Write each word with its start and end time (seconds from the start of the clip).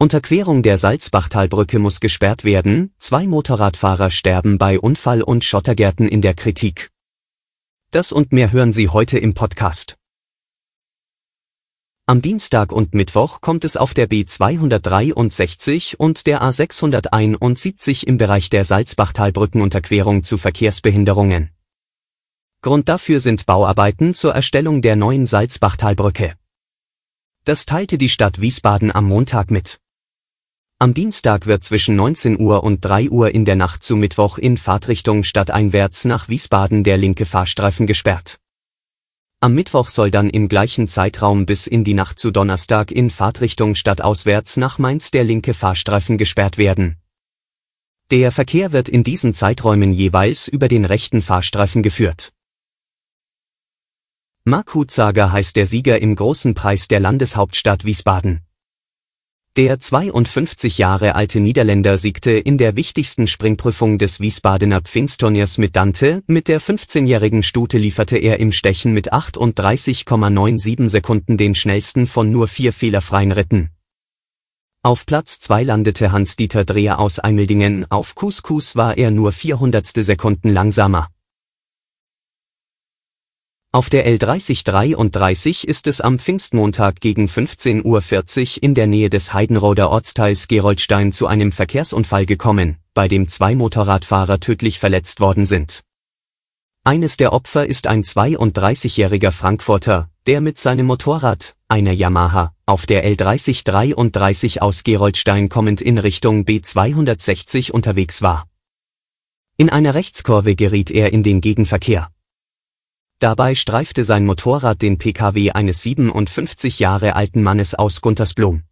Unterquerung 0.00 0.62
der 0.62 0.78
Salzbachtalbrücke 0.78 1.80
muss 1.80 1.98
gesperrt 1.98 2.44
werden, 2.44 2.94
zwei 3.00 3.26
Motorradfahrer 3.26 4.12
sterben 4.12 4.56
bei 4.56 4.78
Unfall 4.78 5.22
und 5.22 5.42
Schottergärten 5.42 6.06
in 6.06 6.22
der 6.22 6.34
Kritik. 6.34 6.92
Das 7.90 8.12
und 8.12 8.30
mehr 8.30 8.52
hören 8.52 8.72
Sie 8.72 8.88
heute 8.90 9.18
im 9.18 9.34
Podcast. 9.34 9.96
Am 12.06 12.22
Dienstag 12.22 12.70
und 12.70 12.94
Mittwoch 12.94 13.40
kommt 13.40 13.64
es 13.64 13.76
auf 13.76 13.92
der 13.92 14.08
B263 14.08 15.96
und 15.96 16.28
der 16.28 16.42
A671 16.42 18.06
im 18.06 18.18
Bereich 18.18 18.50
der 18.50 18.64
Salzbachtalbrückenunterquerung 18.64 20.22
zu 20.22 20.38
Verkehrsbehinderungen. 20.38 21.50
Grund 22.62 22.88
dafür 22.88 23.18
sind 23.18 23.46
Bauarbeiten 23.46 24.14
zur 24.14 24.32
Erstellung 24.32 24.80
der 24.80 24.94
neuen 24.94 25.26
Salzbachtalbrücke. 25.26 26.36
Das 27.44 27.66
teilte 27.66 27.98
die 27.98 28.08
Stadt 28.08 28.40
Wiesbaden 28.40 28.94
am 28.94 29.06
Montag 29.06 29.50
mit. 29.50 29.80
Am 30.80 30.94
Dienstag 30.94 31.46
wird 31.46 31.64
zwischen 31.64 31.96
19 31.96 32.38
Uhr 32.38 32.62
und 32.62 32.84
3 32.84 33.10
Uhr 33.10 33.34
in 33.34 33.44
der 33.44 33.56
Nacht 33.56 33.82
zu 33.82 33.96
Mittwoch 33.96 34.38
in 34.38 34.56
Fahrtrichtung 34.56 35.24
stadteinwärts 35.24 36.04
nach 36.04 36.28
Wiesbaden 36.28 36.84
der 36.84 36.96
linke 36.96 37.26
Fahrstreifen 37.26 37.88
gesperrt. 37.88 38.38
Am 39.40 39.56
Mittwoch 39.56 39.88
soll 39.88 40.12
dann 40.12 40.30
im 40.30 40.48
gleichen 40.48 40.86
Zeitraum 40.86 41.46
bis 41.46 41.66
in 41.66 41.82
die 41.82 41.94
Nacht 41.94 42.20
zu 42.20 42.30
Donnerstag 42.30 42.92
in 42.92 43.10
Fahrtrichtung 43.10 43.74
stadtauswärts 43.74 44.56
nach 44.56 44.78
Mainz 44.78 45.10
der 45.10 45.24
linke 45.24 45.52
Fahrstreifen 45.52 46.16
gesperrt 46.16 46.58
werden. 46.58 46.98
Der 48.12 48.30
Verkehr 48.30 48.70
wird 48.70 48.88
in 48.88 49.02
diesen 49.02 49.34
Zeiträumen 49.34 49.92
jeweils 49.92 50.46
über 50.46 50.68
den 50.68 50.84
rechten 50.84 51.22
Fahrstreifen 51.22 51.82
geführt. 51.82 52.32
Mark 54.44 54.74
Hutzager 54.76 55.32
heißt 55.32 55.56
der 55.56 55.66
Sieger 55.66 56.00
im 56.00 56.14
Großen 56.14 56.54
Preis 56.54 56.86
der 56.86 57.00
Landeshauptstadt 57.00 57.84
Wiesbaden. 57.84 58.47
Der 59.56 59.80
52 59.80 60.78
Jahre 60.78 61.16
alte 61.16 61.40
Niederländer 61.40 61.98
siegte 61.98 62.30
in 62.30 62.58
der 62.58 62.76
wichtigsten 62.76 63.26
Springprüfung 63.26 63.98
des 63.98 64.20
Wiesbadener 64.20 64.82
Pfingstturniers 64.82 65.58
mit 65.58 65.74
Dante, 65.74 66.22
mit 66.28 66.46
der 66.46 66.60
15-jährigen 66.60 67.42
Stute 67.42 67.76
lieferte 67.76 68.18
er 68.18 68.38
im 68.38 68.52
Stechen 68.52 68.92
mit 68.92 69.12
38,97 69.12 70.88
Sekunden 70.88 71.36
den 71.36 71.56
schnellsten 71.56 72.06
von 72.06 72.30
nur 72.30 72.46
vier 72.46 72.72
fehlerfreien 72.72 73.32
Ritten. 73.32 73.70
Auf 74.84 75.06
Platz 75.06 75.40
2 75.40 75.64
landete 75.64 76.12
Hans-Dieter 76.12 76.64
Dreher 76.64 77.00
aus 77.00 77.18
Eimildingen, 77.18 77.84
auf 77.90 78.14
Couscous 78.14 78.76
war 78.76 78.96
er 78.96 79.10
nur 79.10 79.32
400 79.32 79.84
Sekunden 79.84 80.50
langsamer. 80.50 81.08
Auf 83.70 83.90
der 83.90 84.06
L3033 84.08 85.66
ist 85.66 85.86
es 85.88 86.00
am 86.00 86.18
Pfingstmontag 86.18 87.02
gegen 87.02 87.26
15.40 87.26 87.84
Uhr 87.84 88.62
in 88.62 88.74
der 88.74 88.86
Nähe 88.86 89.10
des 89.10 89.34
Heidenroder 89.34 89.90
Ortsteils 89.90 90.48
Geroldstein 90.48 91.12
zu 91.12 91.26
einem 91.26 91.52
Verkehrsunfall 91.52 92.24
gekommen, 92.24 92.78
bei 92.94 93.08
dem 93.08 93.28
zwei 93.28 93.54
Motorradfahrer 93.54 94.40
tödlich 94.40 94.78
verletzt 94.78 95.20
worden 95.20 95.44
sind. 95.44 95.82
Eines 96.82 97.18
der 97.18 97.34
Opfer 97.34 97.66
ist 97.66 97.88
ein 97.88 98.04
32-jähriger 98.04 99.32
Frankfurter, 99.32 100.08
der 100.26 100.40
mit 100.40 100.56
seinem 100.56 100.86
Motorrad, 100.86 101.54
einer 101.68 101.92
Yamaha, 101.92 102.54
auf 102.64 102.86
der 102.86 103.04
L3033 103.04 104.60
aus 104.60 104.82
Geroldstein 104.82 105.50
kommend 105.50 105.82
in 105.82 105.98
Richtung 105.98 106.44
B260 106.46 107.72
unterwegs 107.72 108.22
war. 108.22 108.48
In 109.58 109.68
einer 109.68 109.92
Rechtskurve 109.92 110.56
geriet 110.56 110.90
er 110.90 111.12
in 111.12 111.22
den 111.22 111.42
Gegenverkehr. 111.42 112.08
Dabei 113.20 113.56
streifte 113.56 114.04
sein 114.04 114.24
Motorrad 114.26 114.80
den 114.80 114.96
Pkw 114.96 115.50
eines 115.50 115.82
57 115.82 116.78
Jahre 116.78 117.16
alten 117.16 117.42
Mannes 117.42 117.74
aus 117.74 118.00
Guntersblom. 118.00 118.62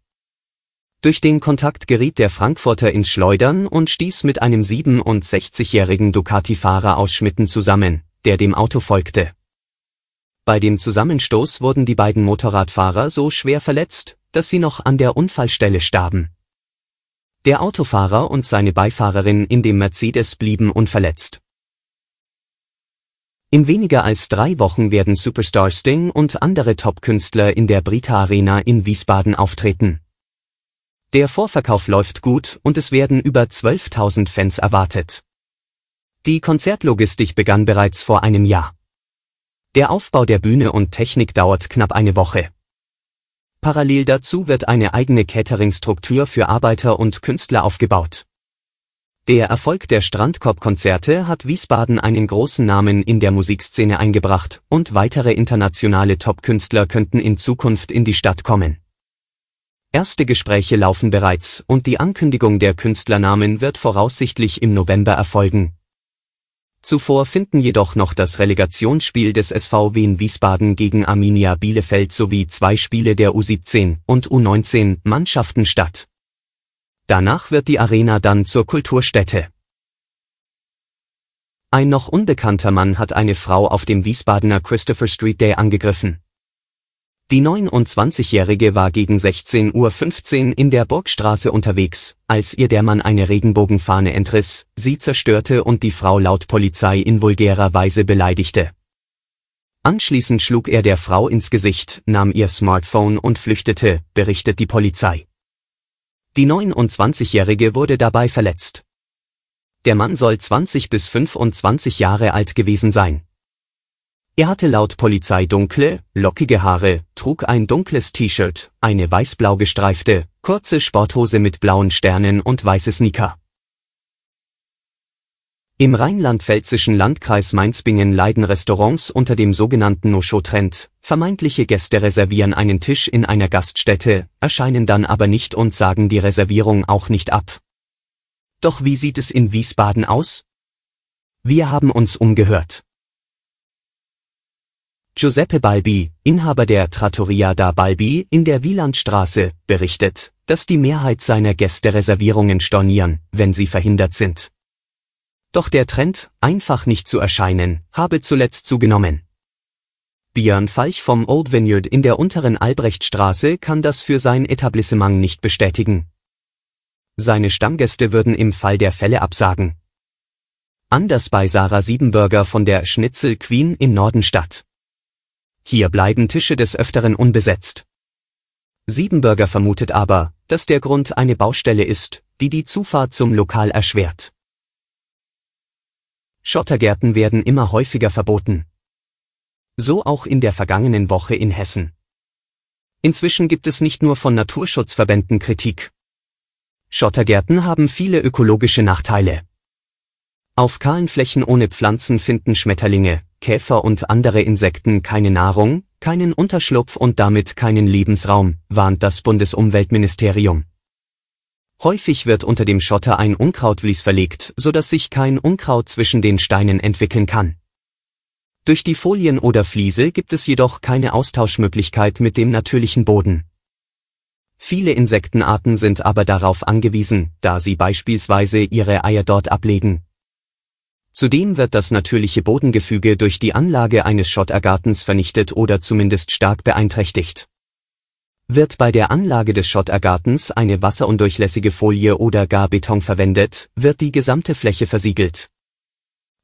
Durch 1.01 1.19
den 1.19 1.41
Kontakt 1.41 1.87
geriet 1.87 2.17
der 2.17 2.29
Frankfurter 2.29 2.91
ins 2.91 3.09
Schleudern 3.09 3.67
und 3.67 3.89
stieß 3.89 4.23
mit 4.23 4.41
einem 4.41 4.61
67-jährigen 4.61 6.13
Ducati-Fahrer 6.13 6.97
aus 6.97 7.13
Schmitten 7.13 7.47
zusammen, 7.47 8.03
der 8.23 8.37
dem 8.37 8.55
Auto 8.55 8.79
folgte. 8.79 9.33
Bei 10.45 10.61
dem 10.61 10.79
Zusammenstoß 10.79 11.59
wurden 11.59 11.85
die 11.85 11.95
beiden 11.95 12.23
Motorradfahrer 12.23 13.09
so 13.09 13.29
schwer 13.29 13.59
verletzt, 13.59 14.17
dass 14.31 14.49
sie 14.49 14.59
noch 14.59 14.85
an 14.85 14.97
der 14.97 15.17
Unfallstelle 15.17 15.81
starben. 15.81 16.29
Der 17.43 17.61
Autofahrer 17.61 18.31
und 18.31 18.45
seine 18.45 18.71
Beifahrerin 18.71 19.45
in 19.45 19.61
dem 19.61 19.77
Mercedes 19.77 20.37
blieben 20.37 20.71
unverletzt. 20.71 21.41
In 23.49 23.65
weniger 23.65 24.03
als 24.03 24.27
drei 24.27 24.59
Wochen 24.59 24.91
werden 24.91 25.15
Superstar 25.15 25.71
Sting 25.71 26.09
und 26.09 26.41
andere 26.41 26.75
Top-Künstler 26.75 27.55
in 27.55 27.65
der 27.65 27.79
Brita 27.79 28.19
Arena 28.19 28.59
in 28.59 28.85
Wiesbaden 28.85 29.35
auftreten. 29.35 30.01
Der 31.13 31.29
Vorverkauf 31.29 31.87
läuft 31.87 32.21
gut 32.21 32.59
und 32.63 32.77
es 32.77 32.91
werden 32.91 33.21
über 33.21 33.43
12.000 33.43 34.27
Fans 34.27 34.57
erwartet. 34.57 35.21
Die 36.25 36.41
Konzertlogistik 36.41 37.35
begann 37.35 37.63
bereits 37.63 38.03
vor 38.03 38.21
einem 38.21 38.43
Jahr. 38.43 38.75
Der 39.75 39.91
Aufbau 39.91 40.25
der 40.25 40.39
Bühne 40.39 40.73
und 40.73 40.91
Technik 40.91 41.33
dauert 41.33 41.69
knapp 41.69 41.93
eine 41.93 42.17
Woche. 42.17 42.49
Parallel 43.61 44.03
dazu 44.03 44.49
wird 44.49 44.67
eine 44.67 44.93
eigene 44.93 45.23
Catering-Struktur 45.23 46.27
für 46.27 46.49
Arbeiter 46.49 46.99
und 46.99 47.21
Künstler 47.21 47.63
aufgebaut. 47.63 48.26
Der 49.27 49.47
Erfolg 49.49 49.89
der 49.89 49.99
Strandkorb-Konzerte 49.99 51.27
hat 51.27 51.45
Wiesbaden 51.45 51.99
einen 51.99 52.27
großen 52.27 52.65
Namen 52.65 53.03
in 53.03 53.19
der 53.19 53.31
Musikszene 53.31 53.99
eingebracht 53.99 54.61
und 54.69 54.93
weitere 54.93 55.33
internationale 55.33 56.17
Top-Künstler 56.17 56.87
könnten 56.87 57.19
in 57.19 57.35
Zukunft 57.35 57.91
in 57.91 58.05
die 58.05 58.13
Stadt 58.13 58.45
kommen. 58.45 58.77
Erste 59.91 60.25
Gespräche 60.25 60.77
laufen 60.77 61.09
bereits 61.09 61.61
und 61.67 61.87
die 61.87 61.99
Ankündigung 61.99 62.59
der 62.59 62.73
Künstlernamen 62.73 63.59
wird 63.59 63.77
voraussichtlich 63.77 64.61
im 64.61 64.73
November 64.73 65.11
erfolgen. 65.11 65.73
Zuvor 66.81 67.25
finden 67.25 67.59
jedoch 67.59 67.95
noch 67.95 68.13
das 68.13 68.39
Relegationsspiel 68.39 69.33
des 69.33 69.49
SVW 69.49 70.05
in 70.05 70.21
Wiesbaden 70.21 70.77
gegen 70.77 71.03
Arminia 71.03 71.55
Bielefeld 71.55 72.13
sowie 72.13 72.47
zwei 72.47 72.77
Spiele 72.77 73.13
der 73.17 73.31
U17 73.31 73.97
und 74.05 74.29
U19 74.29 74.99
Mannschaften 75.03 75.65
statt. 75.65 76.07
Danach 77.07 77.51
wird 77.51 77.69
die 77.69 77.79
Arena 77.79 78.19
dann 78.19 78.43
zur 78.43 78.65
Kulturstätte. 78.65 79.47
Ein 81.71 81.87
noch 81.87 82.09
unbekannter 82.09 82.71
Mann 82.71 82.97
hat 82.97 83.13
eine 83.13 83.33
Frau 83.33 83.65
auf 83.65 83.85
dem 83.85 84.03
Wiesbadener 84.03 84.59
Christopher 84.59 85.07
Street 85.07 85.39
Day 85.39 85.53
angegriffen. 85.53 86.19
Die 87.31 87.41
29-Jährige 87.41 88.75
war 88.75 88.91
gegen 88.91 89.15
16.15 89.15 89.73
Uhr 90.49 90.57
in 90.57 90.69
der 90.69 90.83
Burgstraße 90.83 91.51
unterwegs, 91.51 92.15
als 92.27 92.53
ihr 92.53 92.67
der 92.67 92.83
Mann 92.83 93.01
eine 93.01 93.29
Regenbogenfahne 93.29 94.13
entriss, 94.13 94.65
sie 94.75 94.97
zerstörte 94.97 95.63
und 95.63 95.83
die 95.83 95.91
Frau 95.91 96.19
laut 96.19 96.47
Polizei 96.47 96.99
in 96.99 97.21
vulgärer 97.21 97.73
Weise 97.73 98.03
beleidigte. 98.03 98.71
Anschließend 99.83 100.41
schlug 100.41 100.67
er 100.67 100.81
der 100.81 100.97
Frau 100.97 101.29
ins 101.29 101.49
Gesicht, 101.49 102.01
nahm 102.05 102.33
ihr 102.33 102.49
Smartphone 102.49 103.17
und 103.17 103.39
flüchtete, 103.39 104.01
berichtet 104.13 104.59
die 104.59 104.65
Polizei. 104.65 105.25
Die 106.37 106.45
29-Jährige 106.45 107.73
wurde 107.73 107.97
dabei 107.97 108.29
verletzt. 108.29 108.83
Der 109.85 109.95
Mann 109.95 110.15
soll 110.15 110.37
20 110.37 110.87
bis 110.87 111.09
25 111.09 111.97
Jahre 111.97 112.33
alt 112.33 112.53
gewesen 112.53 112.91
sein. 112.91 113.23
Er 114.35 114.47
hatte 114.47 114.67
laut 114.67 114.97
Polizei 114.97 115.47
dunkle, 115.47 116.03
lockige 116.13 116.61
Haare, 116.61 117.03
trug 117.15 117.49
ein 117.49 117.65
dunkles 117.65 118.11
T-Shirt, 118.11 118.71
eine 118.81 119.09
weißblau 119.09 119.57
gestreifte, 119.57 120.27
kurze 120.43 120.79
Sporthose 120.79 121.39
mit 121.39 121.59
blauen 121.59 121.89
Sternen 121.89 122.41
und 122.41 122.63
weiße 122.63 122.91
Sneaker. 122.91 123.39
Im 125.79 125.93
rheinland-pfälzischen 125.93 126.95
Landkreis 126.95 127.53
Mainzbingen 127.53 128.11
leiden 128.11 128.43
Restaurants 128.43 129.11
unter 129.11 129.35
dem 129.35 129.53
sogenannten 129.53 130.09
No-Show-Trend. 130.09 130.89
Vermeintliche 131.01 131.67
Gäste 131.67 132.01
reservieren 132.01 132.55
einen 132.55 132.79
Tisch 132.79 133.07
in 133.07 133.25
einer 133.25 133.47
Gaststätte, 133.47 134.27
erscheinen 134.39 134.87
dann 134.87 135.05
aber 135.05 135.27
nicht 135.27 135.53
und 135.53 135.75
sagen 135.75 136.09
die 136.09 136.17
Reservierung 136.17 136.85
auch 136.85 137.09
nicht 137.09 137.31
ab. 137.31 137.59
Doch 138.59 138.83
wie 138.83 138.95
sieht 138.95 139.19
es 139.19 139.29
in 139.29 139.51
Wiesbaden 139.51 140.03
aus? 140.03 140.45
Wir 141.43 141.69
haben 141.69 141.91
uns 141.91 142.15
umgehört. 142.15 142.81
Giuseppe 145.13 145.59
Balbi, 145.59 146.11
Inhaber 146.23 146.65
der 146.65 146.89
Trattoria 146.89 147.53
da 147.53 147.71
Balbi 147.71 148.25
in 148.31 148.45
der 148.45 148.63
Wielandstraße, 148.63 149.51
berichtet, 149.67 150.33
dass 150.47 150.65
die 150.65 150.79
Mehrheit 150.79 151.21
seiner 151.21 151.53
Gäste 151.53 151.93
Reservierungen 151.93 152.61
stornieren, 152.61 153.19
wenn 153.31 153.53
sie 153.53 153.67
verhindert 153.67 154.15
sind. 154.15 154.49
Doch 155.51 155.69
der 155.69 155.85
Trend, 155.85 156.29
einfach 156.41 156.85
nicht 156.85 157.07
zu 157.07 157.19
erscheinen, 157.19 157.81
habe 157.91 158.21
zuletzt 158.21 158.67
zugenommen. 158.67 159.23
Björn 160.33 160.67
Falch 160.67 161.01
vom 161.01 161.27
Old 161.27 161.51
Vineyard 161.51 161.87
in 161.87 162.03
der 162.03 162.19
unteren 162.19 162.57
Albrechtstraße 162.57 163.57
kann 163.57 163.81
das 163.81 164.03
für 164.03 164.19
sein 164.19 164.45
Etablissement 164.45 165.19
nicht 165.19 165.41
bestätigen. 165.41 166.07
Seine 167.15 167.49
Stammgäste 167.49 168.11
würden 168.11 168.35
im 168.35 168.53
Fall 168.53 168.77
der 168.77 168.91
Fälle 168.91 169.23
absagen. 169.23 169.75
Anders 170.89 171.29
bei 171.29 171.47
Sarah 171.47 171.81
Siebenbürger 171.81 172.45
von 172.45 172.63
der 172.63 172.85
Schnitzel 172.85 173.35
Queen 173.35 173.73
in 173.75 173.93
Nordenstadt. 173.93 174.63
Hier 175.63 175.89
bleiben 175.89 176.27
Tische 176.27 176.55
des 176.55 176.75
Öfteren 176.75 177.15
unbesetzt. 177.15 177.85
Siebenbürger 178.85 179.47
vermutet 179.47 179.91
aber, 179.91 180.33
dass 180.47 180.65
der 180.65 180.79
Grund 180.79 181.17
eine 181.17 181.35
Baustelle 181.35 181.83
ist, 181.83 182.23
die 182.39 182.49
die 182.49 182.63
Zufahrt 182.63 183.13
zum 183.13 183.33
Lokal 183.33 183.71
erschwert. 183.71 184.31
Schottergärten 186.49 187.13
werden 187.13 187.43
immer 187.43 187.73
häufiger 187.73 188.09
verboten. 188.09 188.63
So 189.75 190.05
auch 190.05 190.25
in 190.25 190.39
der 190.39 190.53
vergangenen 190.53 191.09
Woche 191.09 191.35
in 191.35 191.51
Hessen. 191.51 191.91
Inzwischen 193.01 193.49
gibt 193.49 193.67
es 193.67 193.81
nicht 193.81 194.01
nur 194.01 194.15
von 194.15 194.33
Naturschutzverbänden 194.33 195.39
Kritik. 195.39 195.91
Schottergärten 196.89 197.65
haben 197.65 197.89
viele 197.89 198.21
ökologische 198.21 198.81
Nachteile. 198.81 199.41
Auf 200.55 200.79
kahlen 200.79 201.09
Flächen 201.09 201.43
ohne 201.43 201.67
Pflanzen 201.67 202.17
finden 202.17 202.55
Schmetterlinge, 202.55 203.23
Käfer 203.41 203.83
und 203.83 204.09
andere 204.09 204.41
Insekten 204.41 205.01
keine 205.01 205.31
Nahrung, 205.31 205.83
keinen 205.99 206.31
Unterschlupf 206.31 206.95
und 206.95 207.19
damit 207.19 207.57
keinen 207.57 207.87
Lebensraum, 207.87 208.55
warnt 208.69 209.03
das 209.03 209.21
Bundesumweltministerium. 209.21 210.63
Häufig 211.83 212.25
wird 212.25 212.43
unter 212.43 212.65
dem 212.65 212.81
Schotter 212.81 213.19
ein 213.19 213.35
Unkrautvlies 213.35 214.01
verlegt, 214.01 214.51
so 214.57 214.71
dass 214.71 214.89
sich 214.89 215.11
kein 215.11 215.37
Unkraut 215.37 215.89
zwischen 215.89 216.23
den 216.23 216.39
Steinen 216.39 216.79
entwickeln 216.79 217.27
kann. 217.27 217.57
Durch 218.65 218.83
die 218.83 218.95
Folien 218.95 219.37
oder 219.37 219.63
Fliese 219.63 220.11
gibt 220.11 220.33
es 220.33 220.47
jedoch 220.47 220.81
keine 220.81 221.13
Austauschmöglichkeit 221.13 222.19
mit 222.19 222.35
dem 222.35 222.49
natürlichen 222.49 223.05
Boden. 223.05 223.45
Viele 224.57 224.91
Insektenarten 224.91 225.77
sind 225.77 226.03
aber 226.03 226.25
darauf 226.25 226.67
angewiesen, 226.67 227.31
da 227.41 227.59
sie 227.59 227.75
beispielsweise 227.75 228.59
ihre 228.59 229.03
Eier 229.05 229.23
dort 229.23 229.51
ablegen. 229.51 230.01
Zudem 231.11 231.57
wird 231.57 231.75
das 231.75 231.91
natürliche 231.91 232.41
Bodengefüge 232.41 233.17
durch 233.17 233.37
die 233.37 233.53
Anlage 233.53 234.05
eines 234.05 234.29
Schottergartens 234.29 235.03
vernichtet 235.03 235.51
oder 235.53 235.79
zumindest 235.79 236.31
stark 236.31 236.63
beeinträchtigt. 236.63 237.47
Wird 238.49 238.77
bei 238.77 238.93
der 238.93 239.11
Anlage 239.11 239.51
des 239.51 239.67
Schottergartens 239.67 240.51
eine 240.51 240.81
wasserundurchlässige 240.81 241.69
Folie 241.69 242.17
oder 242.17 242.47
gar 242.47 242.69
Beton 242.69 243.01
verwendet, 243.01 243.69
wird 243.75 243.99
die 243.99 244.13
gesamte 244.13 244.55
Fläche 244.55 244.87
versiegelt. 244.87 245.49